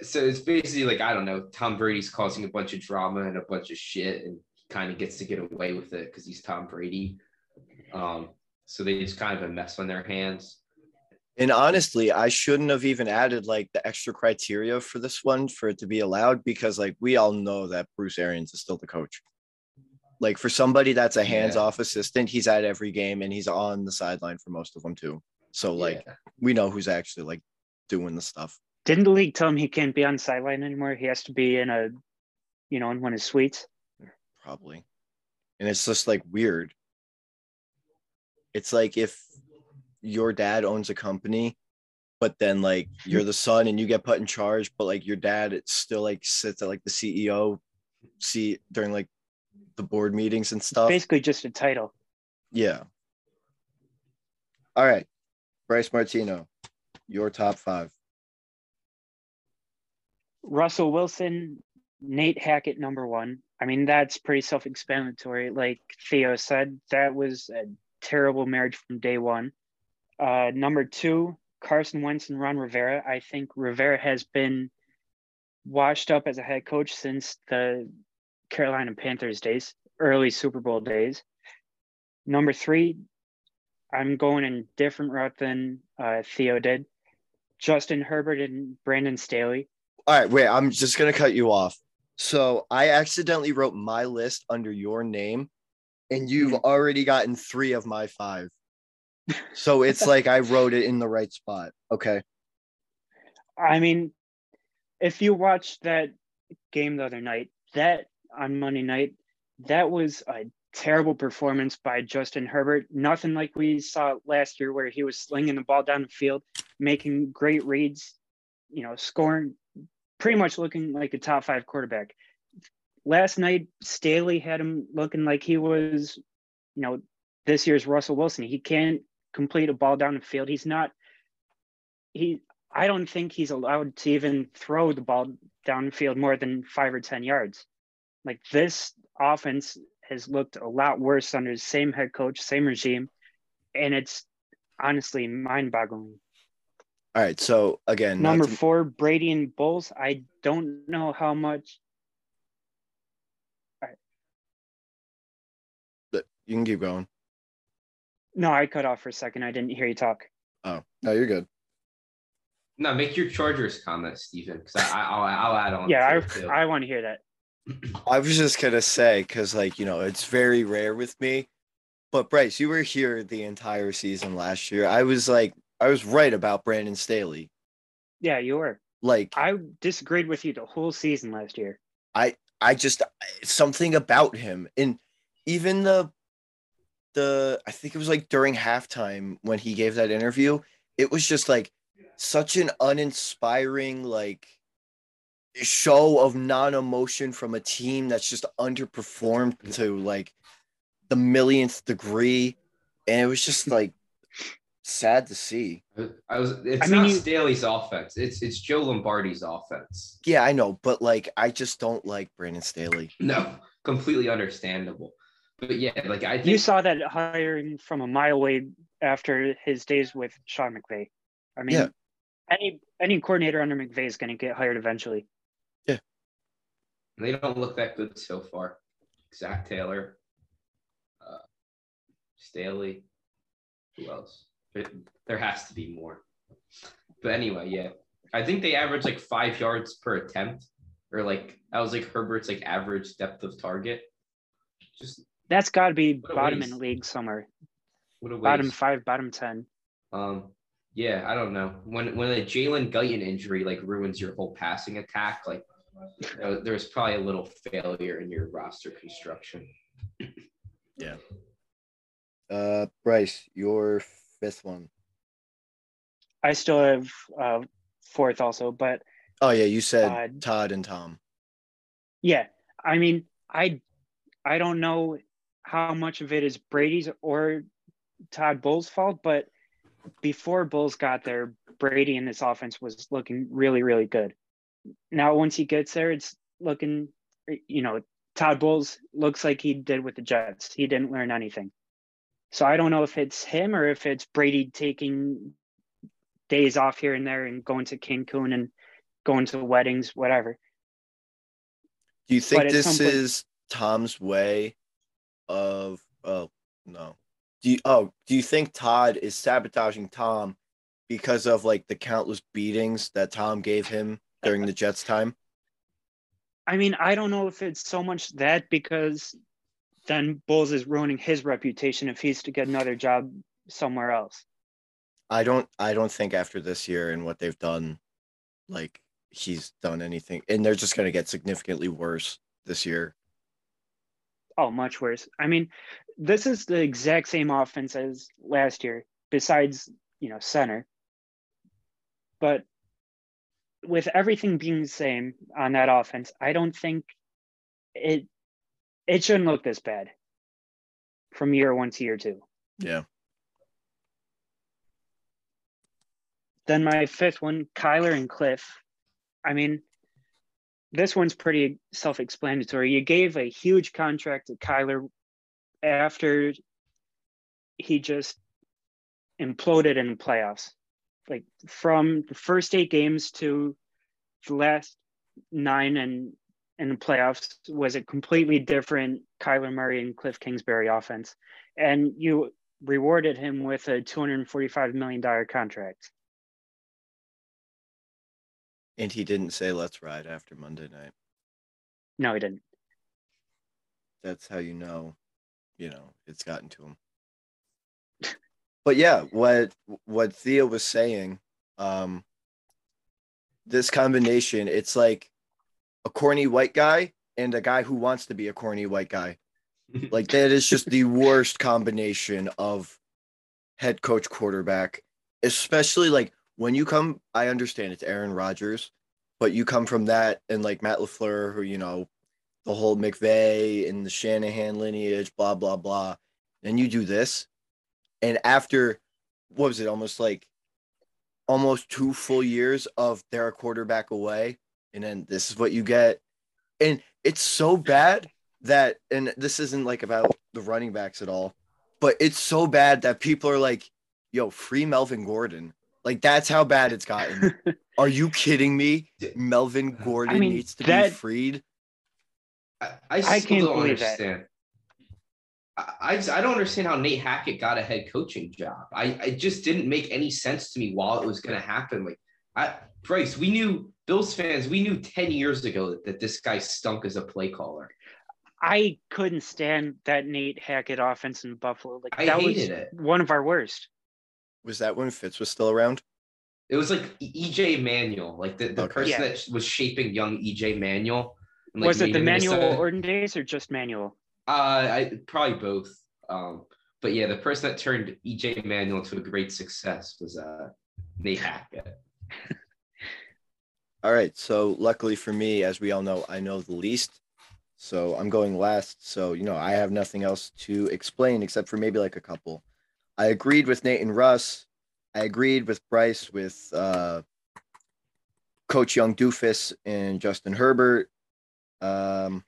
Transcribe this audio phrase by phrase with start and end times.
[0.01, 3.37] so it's basically like I don't know, Tom Brady's causing a bunch of drama and
[3.37, 6.25] a bunch of shit, and he kind of gets to get away with it because
[6.25, 7.17] he's Tom Brady.
[7.93, 8.29] Um,
[8.65, 10.60] so they just kind of a mess on their hands.
[11.37, 15.69] And honestly, I shouldn't have even added like the extra criteria for this one for
[15.69, 18.87] it to be allowed because like we all know that Bruce Arians is still the
[18.87, 19.21] coach.
[20.19, 23.91] Like for somebody that's a hands-off assistant, he's at every game and he's on the
[23.91, 25.21] sideline for most of them too.
[25.51, 26.13] So like Yeah.
[26.39, 27.41] we know who's actually like
[27.89, 28.59] doing the stuff.
[28.85, 30.95] Didn't the league tell him he can't be on sideline anymore?
[30.95, 31.89] He has to be in a,
[32.69, 33.65] you know, in one of his suites.
[34.41, 34.83] probably.
[35.59, 36.73] And it's just like weird.
[38.53, 39.19] It's like if
[40.01, 41.57] your dad owns a company,
[42.19, 45.15] but then like you're the son and you get put in charge, but like your
[45.15, 47.59] dad it still like sits at like the CEO
[48.19, 49.07] seat during like
[49.75, 50.89] the board meetings and stuff.
[50.89, 51.93] Basically, just a title.
[52.51, 52.83] Yeah.
[54.75, 55.05] All right.
[55.67, 56.47] Bryce Martino,
[57.07, 57.91] your top five.
[60.43, 61.63] Russell Wilson,
[62.01, 63.39] Nate Hackett, number one.
[63.61, 65.49] I mean, that's pretty self explanatory.
[65.49, 67.65] Like Theo said, that was a
[68.01, 69.51] terrible marriage from day one.
[70.21, 73.03] Uh, number two, Carson Wentz and Ron Rivera.
[73.05, 74.69] I think Rivera has been
[75.65, 77.89] washed up as a head coach since the
[78.51, 81.23] Carolina Panthers days, early Super Bowl days.
[82.27, 82.97] Number three,
[83.91, 86.85] I'm going in different route than uh, Theo did.
[87.57, 89.69] Justin Herbert and Brandon Staley.
[90.07, 91.77] All right, wait, I'm just gonna cut you off.
[92.15, 95.49] So I accidentally wrote my list under your name,
[96.11, 98.49] and you've already gotten three of my five.
[99.53, 101.71] So it's like I wrote it in the right spot.
[101.91, 102.21] Okay.
[103.57, 104.11] I mean,
[104.99, 106.13] if you watched that
[106.71, 108.07] game the other night, that
[108.37, 109.13] on Monday night,
[109.67, 112.87] that was a terrible performance by Justin Herbert.
[112.89, 116.43] Nothing like we saw last year, where he was slinging the ball down the field,
[116.79, 118.13] making great reads,
[118.69, 119.53] you know, scoring,
[120.17, 122.15] pretty much looking like a top five quarterback.
[123.05, 126.17] Last night, Staley had him looking like he was,
[126.75, 127.01] you know,
[127.45, 128.45] this year's Russell Wilson.
[128.45, 129.01] He can't
[129.33, 130.49] complete a ball down the field.
[130.49, 130.91] He's not.
[132.13, 132.41] He
[132.73, 135.27] I don't think he's allowed to even throw the ball
[135.67, 137.65] downfield more than five or 10 yards.
[138.23, 143.09] Like this offense has looked a lot worse under the same head coach, same regime.
[143.75, 144.25] And it's
[144.81, 146.19] honestly mind boggling.
[147.13, 147.39] All right.
[147.39, 149.91] So again, Number to- four, Brady and Bowles.
[149.95, 151.79] I don't know how much.
[153.81, 153.97] All right.
[156.45, 157.07] You can keep going.
[158.41, 159.43] No, I cut off for a second.
[159.43, 160.23] I didn't hear you talk.
[160.63, 161.45] Oh, no, you're good.
[162.79, 165.87] No, make your Chargers comment, Stephen, because I, I'll, I'll add on.
[165.91, 166.47] Yeah, to.
[166.47, 167.19] I, I want to hear that.
[168.09, 171.49] I was just gonna say because, like, you know, it's very rare with me.
[172.11, 174.87] But Bryce, you were here the entire season last year.
[174.87, 177.51] I was like, I was right about Brandon Staley.
[178.21, 178.79] Yeah, you were.
[179.03, 181.77] Like, I disagreed with you the whole season last year.
[182.15, 183.03] I, I just
[183.43, 184.97] something about him, and
[185.45, 186.11] even the
[187.13, 190.59] the I think it was like during halftime when he gave that interview,
[190.97, 191.71] it was just like
[192.17, 194.47] such an uninspiring like
[195.55, 200.31] show of non-emotion from a team that's just underperformed to like
[201.09, 202.55] the millionth degree
[203.07, 203.91] and it was just like
[204.83, 206.51] sad to see uh, I was.
[206.63, 208.17] It's I mean, not you- Staley's offense.
[208.17, 210.19] It's it's Joe Lombardi's offense.
[210.25, 215.11] yeah i know but like i just don't like brandon staley No, completely understandable.
[215.61, 218.67] But yeah, like I think You saw that hiring from a mile away
[219.01, 221.09] after his days with Sean McVay.
[221.55, 221.87] I mean, Yeah.
[222.49, 225.27] any any coordinator under McVay is going to get hired eventually.
[225.85, 225.99] Yeah,
[227.19, 228.79] they don't look that good so far.
[229.35, 230.17] Zac Taylor,
[231.25, 231.37] uh,
[232.37, 233.03] Staley,
[233.95, 234.45] who else?
[234.73, 234.85] There,
[235.27, 236.23] there has to be more.
[237.21, 237.89] But anyway, yeah,
[238.33, 240.65] I think they average like five yards per attempt,
[241.11, 244.01] or like that was like Herbert's like average depth of target.
[244.99, 246.71] Just That's got to be bottom waste.
[246.71, 247.47] in the league somewhere.
[248.21, 248.43] what a waste.
[248.43, 249.65] Bottom five, bottom ten.
[250.13, 250.45] Um,
[250.93, 251.75] yeah, I don't know.
[251.83, 255.63] When when a Jalen Guyton injury like ruins your whole passing attack, like
[256.41, 259.67] uh, there's probably a little failure in your roster construction.
[260.97, 261.15] Yeah.
[262.49, 264.01] Uh, Bryce, your
[264.39, 264.89] fifth one.
[266.43, 267.59] I still have uh,
[268.05, 269.01] fourth also, but
[269.41, 271.19] Oh yeah, you said Uh, Todd and Tom.
[272.21, 272.45] yeah,
[272.83, 273.81] I mean, I
[274.45, 275.17] I don't know
[275.63, 277.63] how much of it is Brady's or
[278.31, 279.47] Todd Bowles' fault, but
[280.21, 284.33] before Bowles got there, Brady in this offense was looking really, really good.
[285.11, 287.09] Now, once he gets there, it's looking,
[287.67, 288.01] you know,
[288.35, 290.73] Todd Bowles looks like he did with the Jets.
[290.73, 291.71] He didn't learn anything.
[292.51, 295.53] So I don't know if it's him or if it's Brady taking
[296.49, 298.69] days off here and there and going to Cancun and
[299.23, 300.57] going to weddings, whatever.
[302.27, 304.75] Do you think this point- is Tom's way
[305.51, 306.01] of?
[306.23, 306.49] Oh
[306.85, 307.15] no.
[307.61, 307.77] Do you?
[307.85, 310.55] Oh, do you think Todd is sabotaging Tom
[311.07, 315.35] because of like the countless beatings that Tom gave him during the Jets time?
[316.65, 319.35] I mean, I don't know if it's so much that because
[320.07, 323.31] then Bowles is ruining his reputation if he's to get another job
[323.67, 324.45] somewhere else.
[325.29, 325.67] I don't.
[325.79, 327.99] I don't think after this year and what they've done,
[328.67, 333.15] like he's done anything, and they're just gonna get significantly worse this year.
[334.57, 335.27] Oh, much worse.
[335.39, 335.69] I mean,
[336.17, 340.85] this is the exact same offense as last year, besides, you know, center.
[342.39, 342.63] But
[343.85, 347.05] with everything being the same on that offense, I don't think
[347.95, 348.27] it
[349.07, 350.09] it shouldn't look this bad
[351.33, 352.41] from year one to year two.
[352.79, 353.03] Yeah.
[356.67, 358.63] Then my fifth one, Kyler and Cliff.
[359.43, 359.81] I mean,
[360.91, 362.91] this one's pretty self-explanatory.
[362.91, 365.07] You gave a huge contract to Kyler
[365.81, 366.53] after
[367.77, 368.37] he just
[369.41, 370.69] imploded in the playoffs.
[371.29, 373.75] Like from the first eight games to
[374.47, 374.95] the last
[375.51, 376.33] nine and
[376.77, 381.35] in the playoffs was a completely different Kyler Murray and Cliff Kingsbury offense.
[381.77, 386.11] And you rewarded him with a $245 million contract.
[388.97, 391.11] And he didn't say let's ride after Monday night.
[392.19, 392.61] No, he didn't.
[394.23, 395.15] That's how you know,
[395.77, 396.97] you know, it's gotten to him.
[398.85, 399.73] but yeah, what
[400.05, 401.39] what Theo was saying,
[401.77, 402.23] um,
[403.65, 405.29] this combination, it's like
[406.05, 409.37] a corny white guy and a guy who wants to be a corny white guy.
[410.09, 412.97] Like that is just the worst combination of
[413.75, 415.01] head coach quarterback,
[415.43, 417.19] especially like when you come.
[417.33, 418.91] I understand it's Aaron Rodgers,
[419.39, 422.07] but you come from that and like Matt LaFleur, who you know,
[422.65, 426.17] the whole McVay and the Shanahan lineage, blah blah blah,
[426.61, 427.47] and you do this,
[428.21, 428.99] and after
[429.55, 430.45] what was it, almost like
[431.47, 434.59] almost two full years of their quarterback away,
[434.93, 436.19] and then this is what you get,
[436.79, 438.29] and it's so bad
[438.61, 441.55] that and this isn't like about the running backs at all,
[441.99, 443.89] but it's so bad that people are like,
[444.31, 445.73] yo, free Melvin Gordon.
[446.03, 447.53] Like that's how bad it's gotten.
[447.97, 449.11] are you kidding me?
[449.35, 451.63] Melvin Gordon mean, needs to that- be freed.
[452.81, 454.19] I, I, I can't don't believe that.
[454.19, 454.45] understand.
[455.77, 458.87] I, I just- I don't understand how Nate Hackett got a head coaching job.
[458.93, 462.05] I it just didn't make any sense to me while it was going to happen.
[462.05, 462.19] Like,
[462.55, 466.57] I Bryce, we knew Bills fans, we knew ten years ago that, that this guy
[466.57, 467.89] stunk as a play caller.
[468.63, 471.99] I couldn't stand that Nate Hackett offense in Buffalo.
[472.03, 472.89] Like I that was it.
[472.93, 473.87] one of our worst.
[474.63, 476.01] Was that when Fitz was still around?
[476.69, 478.93] It was like EJ Manuel, like the, the Okay.
[478.93, 479.27] person Yeah.
[479.29, 481.35] that was shaping young EJ Manuel.
[481.73, 484.17] like, was it the him into Manuel some- Orton days or just Manuel?
[484.47, 485.89] Uh, I probably both.
[486.29, 486.65] Um,
[487.01, 490.69] but yeah, the person that turned EJ Manuel to a great success was uh
[491.19, 491.97] Nate Hackett.
[494.03, 494.35] All right.
[494.37, 497.19] So luckily for me, as we all know, I know the least.
[497.77, 499.07] So I'm going last.
[499.09, 502.63] So, you know, I have nothing else to explain except for maybe like a couple.
[503.17, 504.65] I agreed with Nate and Russ.
[505.13, 507.21] I agreed with Bryce with uh,
[508.69, 511.09] Coach Young Doofus and Justin Herbert.
[511.81, 512.43] Um,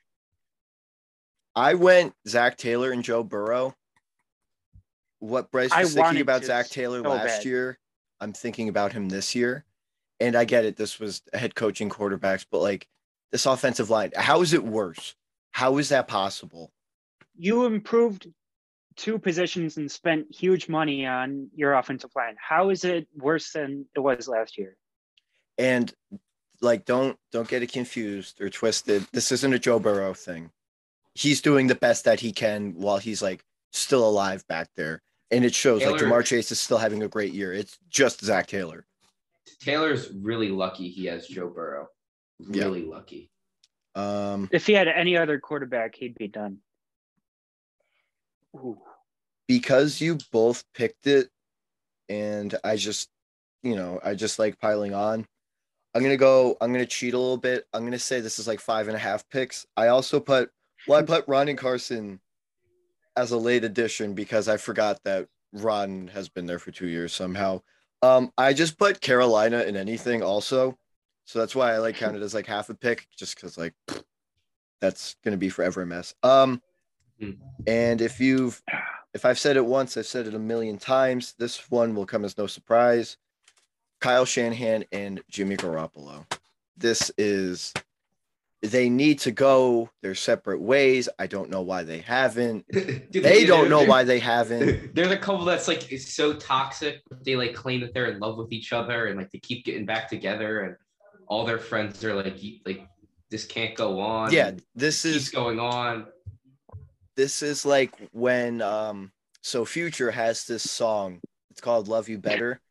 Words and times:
I 1.55 1.73
went 1.73 2.13
Zac 2.27 2.57
Taylor 2.57 2.91
and 2.91 3.03
Joe 3.03 3.23
Burrow. 3.23 3.75
What 5.19 5.51
Bryce 5.51 5.71
I 5.71 5.81
was 5.81 5.93
thinking 5.93 6.21
about 6.21 6.43
Zac 6.43 6.69
Taylor 6.69 7.01
so 7.03 7.09
last 7.09 7.39
bad. 7.39 7.45
year, 7.45 7.79
I'm 8.19 8.33
thinking 8.33 8.69
about 8.69 8.93
him 8.93 9.09
this 9.09 9.35
year. 9.35 9.65
And 10.19 10.35
I 10.35 10.45
get 10.45 10.65
it. 10.65 10.77
This 10.77 10.99
was 10.99 11.21
head 11.33 11.55
coaching 11.55 11.89
quarterbacks, 11.89 12.45
but 12.49 12.61
like 12.61 12.87
this 13.31 13.45
offensive 13.45 13.89
line, 13.89 14.11
how 14.15 14.41
is 14.41 14.53
it 14.53 14.63
worse? 14.63 15.15
How 15.51 15.77
is 15.77 15.89
that 15.89 16.07
possible? 16.07 16.71
You 17.35 17.65
improved 17.65 18.27
two 18.95 19.17
positions 19.19 19.77
and 19.77 19.89
spent 19.91 20.33
huge 20.33 20.69
money 20.69 21.05
on 21.05 21.49
your 21.55 21.73
offensive 21.73 22.11
line. 22.15 22.35
How 22.39 22.69
is 22.69 22.83
it 22.83 23.07
worse 23.15 23.51
than 23.51 23.85
it 23.95 23.99
was 23.99 24.27
last 24.27 24.57
year? 24.57 24.75
And 25.57 25.93
like 26.61 26.85
don't 26.85 27.17
don't 27.31 27.47
get 27.47 27.63
it 27.63 27.71
confused 27.71 28.41
or 28.41 28.49
twisted. 28.49 29.05
This 29.13 29.31
isn't 29.31 29.53
a 29.53 29.59
Joe 29.59 29.79
Burrow 29.79 30.13
thing. 30.13 30.51
He's 31.15 31.41
doing 31.41 31.67
the 31.67 31.75
best 31.75 32.05
that 32.05 32.19
he 32.19 32.31
can 32.31 32.73
while 32.75 32.97
he's 32.97 33.21
like 33.21 33.43
still 33.71 34.07
alive 34.07 34.47
back 34.47 34.69
there. 34.75 35.01
And 35.29 35.43
it 35.45 35.53
shows 35.53 35.81
like 35.83 35.97
Taylor- 35.97 36.11
Ja'Marr 36.11 36.25
Chase 36.25 36.51
is 36.51 36.59
still 36.59 36.77
having 36.77 37.03
a 37.03 37.07
great 37.07 37.33
year. 37.33 37.53
It's 37.53 37.77
just 37.89 38.23
Zac 38.23 38.47
Taylor. 38.47 38.85
Taylor's 39.59 40.11
really 40.11 40.49
lucky 40.49 40.89
he 40.89 41.05
has 41.05 41.27
Joe 41.27 41.49
Burrow. 41.49 41.87
Yeah. 42.39 42.65
Really 42.65 42.83
lucky. 42.83 43.29
Um 43.95 44.49
If 44.51 44.65
he 44.65 44.73
had 44.73 44.87
any 44.87 45.17
other 45.17 45.39
quarterback, 45.39 45.95
he'd 45.95 46.15
be 46.15 46.27
done. 46.27 46.57
Because 49.47 49.99
you 50.01 50.17
both 50.31 50.63
picked 50.73 51.07
it 51.07 51.29
and 52.09 52.55
I 52.63 52.75
just 52.75 53.09
you 53.63 53.75
know, 53.75 53.99
I 54.03 54.13
just 54.13 54.39
like 54.39 54.59
piling 54.59 54.93
on. 54.93 55.25
I'm 55.95 56.03
gonna 56.03 56.17
go, 56.17 56.57
I'm 56.59 56.73
gonna 56.73 56.85
cheat 56.85 57.13
a 57.13 57.19
little 57.19 57.37
bit. 57.37 57.65
I'm 57.73 57.83
gonna 57.85 57.99
say 57.99 58.19
this 58.19 58.39
is 58.39 58.47
like 58.47 58.59
five 58.59 58.87
and 58.87 58.95
a 58.95 58.99
half 58.99 59.27
picks. 59.29 59.65
I 59.77 59.87
also 59.87 60.19
put 60.19 60.51
well, 60.87 60.99
I 60.99 61.03
put 61.03 61.27
Ron 61.27 61.47
and 61.47 61.57
Carson 61.57 62.19
as 63.15 63.31
a 63.31 63.37
late 63.37 63.63
addition 63.63 64.13
because 64.13 64.47
I 64.47 64.57
forgot 64.57 64.99
that 65.05 65.27
Ron 65.53 66.09
has 66.09 66.29
been 66.29 66.45
there 66.45 66.59
for 66.59 66.71
two 66.71 66.87
years 66.87 67.13
somehow. 67.13 67.61
Um, 68.01 68.33
I 68.37 68.53
just 68.53 68.77
put 68.77 68.99
Carolina 68.99 69.61
in 69.61 69.77
anything 69.77 70.21
also. 70.21 70.77
So 71.25 71.39
that's 71.39 71.55
why 71.55 71.73
I 71.73 71.77
like 71.77 71.95
counted 71.95 72.21
as 72.21 72.33
like 72.33 72.47
half 72.47 72.69
a 72.69 72.73
pick, 72.73 73.07
just 73.15 73.35
because 73.35 73.57
like 73.57 73.73
that's 74.81 75.15
gonna 75.23 75.37
be 75.37 75.49
forever 75.49 75.83
a 75.83 75.85
mess. 75.85 76.13
Um 76.23 76.61
Hmm. 77.19 77.31
and 77.67 78.01
if 78.01 78.19
you've 78.19 78.61
if 79.13 79.25
I've 79.25 79.39
said 79.39 79.57
it 79.57 79.65
once, 79.65 79.95
I've 79.95 80.07
said 80.07 80.27
it 80.27 80.33
a 80.33 80.39
million 80.39 80.77
times. 80.77 81.35
This 81.37 81.69
one 81.69 81.93
will 81.93 82.05
come 82.05 82.25
as 82.25 82.37
no 82.37 82.47
surprise. 82.47 83.17
Kyle 84.01 84.25
Shanahan 84.25 84.85
and 84.91 85.21
Jimmy 85.29 85.55
Garoppolo. 85.55 86.25
This 86.75 87.11
is 87.17 87.73
they 88.63 88.89
need 88.89 89.19
to 89.19 89.31
go 89.31 89.89
their 90.01 90.15
separate 90.15 90.61
ways. 90.61 91.09
I 91.19 91.27
don't 91.27 91.49
know 91.49 91.61
why 91.61 91.83
they 91.83 91.99
haven't. 91.99 92.65
Dude, 92.71 93.11
They 93.11 93.45
don't 93.45 93.69
know 93.69 93.83
why 93.83 94.03
they 94.05 94.19
haven't. 94.19 94.95
There's 94.95 95.11
a 95.11 95.17
couple 95.17 95.45
that's 95.45 95.67
like 95.67 95.91
is 95.91 96.13
so 96.13 96.33
toxic. 96.33 97.01
They 97.25 97.35
like 97.35 97.53
claim 97.53 97.81
that 97.81 97.93
they're 97.93 98.09
in 98.09 98.19
love 98.19 98.37
with 98.37 98.51
each 98.51 98.71
other 98.73 99.07
and 99.07 99.17
like 99.17 99.31
they 99.31 99.39
keep 99.39 99.65
getting 99.65 99.85
back 99.85 100.09
together 100.09 100.61
and 100.61 100.75
all 101.27 101.45
their 101.45 101.59
friends 101.59 102.03
are 102.03 102.15
like 102.15 102.39
like 102.65 102.87
this 103.29 103.45
can't 103.45 103.75
go 103.75 103.99
on. 103.99 104.31
Yeah, 104.31 104.51
this 104.75 105.05
is 105.05 105.29
going 105.29 105.59
on. 105.59 106.05
This 107.15 107.41
is 107.41 107.65
like 107.65 107.93
when 108.11 108.61
um 108.61 109.11
so 109.41 109.65
Future 109.65 110.11
has 110.11 110.45
this 110.45 110.69
song. 110.69 111.19
It's 111.51 111.61
called 111.61 111.87
Love 111.87 112.09
You 112.09 112.17
Better. 112.17 112.61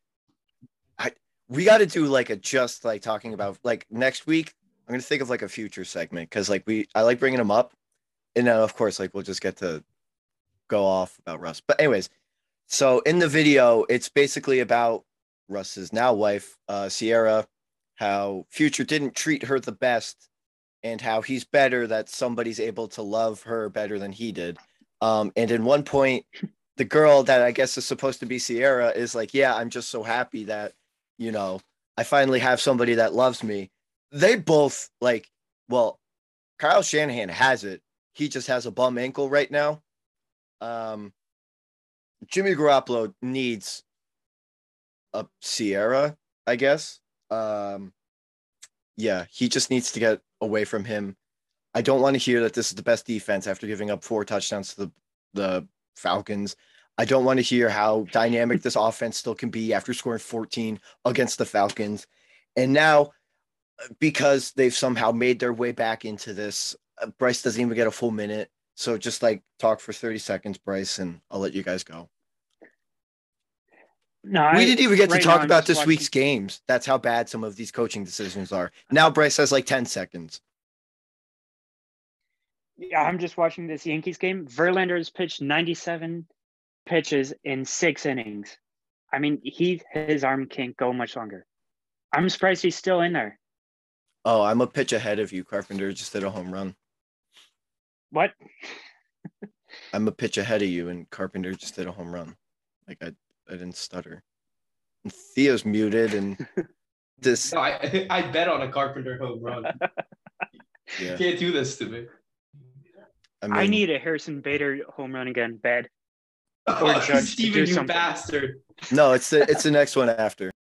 I 0.97 1.11
we 1.47 1.65
got 1.65 1.79
to 1.79 1.85
do 1.85 2.05
like 2.05 2.29
a 2.29 2.35
just 2.35 2.83
like 2.83 3.01
talking 3.01 3.33
about 3.33 3.57
like 3.63 3.85
next 3.89 4.27
week. 4.27 4.53
I'm 4.87 4.93
gonna 4.93 5.01
think 5.01 5.21
of 5.21 5.29
like 5.29 5.43
a 5.43 5.49
future 5.49 5.85
segment 5.85 6.29
because 6.29 6.49
like 6.49 6.63
we 6.65 6.87
I 6.93 7.01
like 7.01 7.19
bringing 7.19 7.37
them 7.37 7.51
up, 7.51 7.73
and 8.35 8.47
then 8.47 8.57
of 8.57 8.75
course 8.75 8.99
like 8.99 9.13
we'll 9.13 9.23
just 9.23 9.41
get 9.41 9.57
to 9.57 9.83
go 10.67 10.83
off 10.83 11.17
about 11.19 11.39
Russ. 11.39 11.61
But 11.65 11.79
anyways, 11.79 12.09
so 12.67 12.99
in 13.01 13.19
the 13.19 13.27
video, 13.27 13.85
it's 13.89 14.09
basically 14.09 14.59
about 14.59 15.03
Russ's 15.47 15.93
now 15.93 16.13
wife, 16.13 16.57
uh, 16.67 16.89
Sierra, 16.89 17.45
how 17.95 18.45
Future 18.49 18.83
didn't 18.83 19.15
treat 19.15 19.43
her 19.43 19.59
the 19.59 19.71
best, 19.71 20.29
and 20.83 20.99
how 21.01 21.21
he's 21.21 21.43
better 21.43 21.87
that 21.87 22.09
somebody's 22.09 22.59
able 22.59 22.87
to 22.89 23.01
love 23.01 23.43
her 23.43 23.69
better 23.69 23.99
than 23.99 24.11
he 24.11 24.31
did. 24.31 24.57
Um, 25.01 25.31
and 25.35 25.51
in 25.51 25.65
one 25.65 25.83
point, 25.83 26.25
the 26.77 26.85
girl 26.85 27.23
that 27.23 27.41
I 27.41 27.51
guess 27.51 27.77
is 27.77 27.85
supposed 27.85 28.19
to 28.21 28.25
be 28.25 28.39
Sierra 28.39 28.89
is 28.89 29.15
like, 29.15 29.33
"Yeah, 29.33 29.55
I'm 29.55 29.69
just 29.69 29.89
so 29.89 30.03
happy 30.03 30.45
that 30.45 30.73
you 31.17 31.31
know 31.31 31.61
I 31.97 32.03
finally 32.03 32.39
have 32.39 32.61
somebody 32.61 32.95
that 32.95 33.13
loves 33.13 33.43
me." 33.43 33.69
They 34.11 34.35
both 34.35 34.89
like, 35.01 35.29
well, 35.69 35.99
Kyle 36.59 36.81
Shanahan 36.81 37.29
has 37.29 37.63
it. 37.63 37.81
He 38.13 38.29
just 38.29 38.47
has 38.47 38.65
a 38.65 38.71
bum 38.71 38.97
ankle 38.97 39.29
right 39.29 39.49
now. 39.49 39.81
Um, 40.61 41.13
Jimmy 42.27 42.55
Garoppolo 42.55 43.13
needs 43.21 43.83
a 45.13 45.25
Sierra, 45.41 46.15
I 46.47 46.55
guess. 46.55 46.99
Um, 47.31 47.93
yeah, 48.95 49.25
he 49.31 49.49
just 49.49 49.69
needs 49.69 49.91
to 49.93 49.99
get 49.99 50.21
away 50.43 50.65
from 50.65 50.85
him. 50.85 51.15
I 51.73 51.81
don't 51.81 52.01
want 52.01 52.13
to 52.13 52.19
hear 52.19 52.41
that 52.41 52.53
this 52.53 52.69
is 52.69 52.75
the 52.75 52.83
best 52.83 53.05
defense 53.05 53.47
after 53.47 53.67
giving 53.67 53.89
up 53.89 54.03
four 54.03 54.23
touchdowns 54.23 54.75
to 54.75 54.85
the, 54.85 54.91
the 55.33 55.67
Falcons. 55.95 56.55
I 56.97 57.05
don't 57.05 57.25
want 57.25 57.37
to 57.37 57.43
hear 57.43 57.69
how 57.69 58.05
dynamic 58.11 58.61
this 58.61 58.75
offense 58.75 59.17
still 59.17 59.33
can 59.33 59.49
be 59.49 59.73
after 59.73 59.93
scoring 59.93 60.19
14 60.19 60.79
against 61.05 61.39
the 61.39 61.45
Falcons. 61.45 62.05
And 62.55 62.71
now, 62.71 63.11
because 63.99 64.51
they've 64.51 64.73
somehow 64.73 65.11
made 65.11 65.39
their 65.39 65.53
way 65.53 65.71
back 65.71 66.05
into 66.05 66.33
this, 66.33 66.75
uh, 67.01 67.07
Bryce 67.17 67.41
doesn't 67.41 67.59
even 67.59 67.73
get 67.75 67.87
a 67.87 67.91
full 67.91 68.11
minute. 68.11 68.51
So 68.75 68.97
just 68.97 69.23
like 69.23 69.41
talk 69.57 69.79
for 69.79 69.93
30 69.93 70.19
seconds, 70.19 70.57
Bryce, 70.59 70.99
and 70.99 71.21
I'll 71.31 71.39
let 71.39 71.53
you 71.53 71.63
guys 71.63 71.83
go. 71.83 72.09
No, 74.23 74.51
we 74.55 74.65
didn't 74.65 74.79
even 74.79 74.97
get 74.97 75.09
to 75.09 75.19
talk 75.19 75.39
now 75.41 75.45
about 75.45 75.65
this 75.65 75.77
watching- 75.77 75.87
week's 75.89 76.09
games. 76.09 76.61
That's 76.67 76.85
how 76.85 76.97
bad 76.97 77.27
some 77.27 77.43
of 77.43 77.55
these 77.55 77.71
coaching 77.71 78.03
decisions 78.05 78.51
are. 78.51 78.71
Now 78.89 79.09
Bryce 79.09 79.37
has 79.37 79.51
like 79.51 79.65
10 79.65 79.85
seconds. 79.85 80.39
Yeah, 82.77 83.01
I'm 83.03 83.19
just 83.19 83.37
watching 83.37 83.67
this 83.67 83.85
Yankees 83.85 84.17
game. 84.17 84.47
Verlander 84.47 84.97
has 84.97 85.09
pitched 85.09 85.41
97 85.41 86.25
pitches 86.85 87.33
in 87.43 87.65
six 87.65 88.05
innings. 88.05 88.57
I 89.11 89.19
mean, 89.19 89.39
he 89.43 89.81
his 89.91 90.23
arm 90.23 90.47
can't 90.47 90.75
go 90.75 90.91
much 90.91 91.15
longer. 91.15 91.45
I'm 92.11 92.29
surprised 92.29 92.63
he's 92.63 92.75
still 92.75 93.01
in 93.01 93.13
there. 93.13 93.39
Oh, 94.25 94.41
I'm 94.41 94.61
a 94.61 94.67
pitch 94.67 94.93
ahead 94.93 95.19
of 95.19 95.31
you. 95.31 95.43
Carpenter 95.43 95.91
just 95.91 96.13
hit 96.13 96.23
a 96.23 96.29
home 96.29 96.51
run. 96.51 96.75
What? 98.09 98.31
I'm 99.93 100.07
a 100.07 100.11
pitch 100.11 100.37
ahead 100.37 100.61
of 100.61 100.69
you, 100.69 100.89
and 100.89 101.09
Carpenter 101.09 101.53
just 101.53 101.75
did 101.75 101.87
a 101.87 101.91
home 101.91 102.13
run. 102.13 102.35
Like 102.87 102.97
I, 103.01 103.11
I 103.53 103.57
didn't 103.57 103.77
stutter. 103.77 104.23
And 105.03 105.13
Theo's 105.13 105.63
muted, 105.63 106.15
and 106.15 106.47
this, 107.19 107.53
No, 107.53 107.59
I 107.59 108.07
I 108.09 108.23
bet 108.23 108.47
on 108.47 108.63
a 108.63 108.71
Carpenter 108.71 109.17
home 109.19 109.41
run. 109.41 109.63
yeah. 110.99 111.15
Can't 111.17 111.37
do 111.37 111.51
this 111.51 111.77
to 111.77 111.85
me. 111.85 112.05
I, 113.43 113.47
mean, 113.47 113.57
I 113.57 113.67
need 113.67 113.91
a 113.91 113.99
Harrison 113.99 114.41
Bader 114.41 114.79
home 114.89 115.13
run 115.13 115.27
again, 115.27 115.57
bad. 115.61 115.87
Oh, 116.65 116.97
Judge 117.05 117.25
Steven, 117.25 117.59
you 117.59 117.65
something. 117.67 117.87
bastard. 117.87 118.61
no. 118.89 119.11
It's 119.11 119.29
the 119.29 119.41
it's 119.51 119.63
the 119.63 119.71
next 119.71 119.97
one 119.97 120.07
after. 120.09 120.51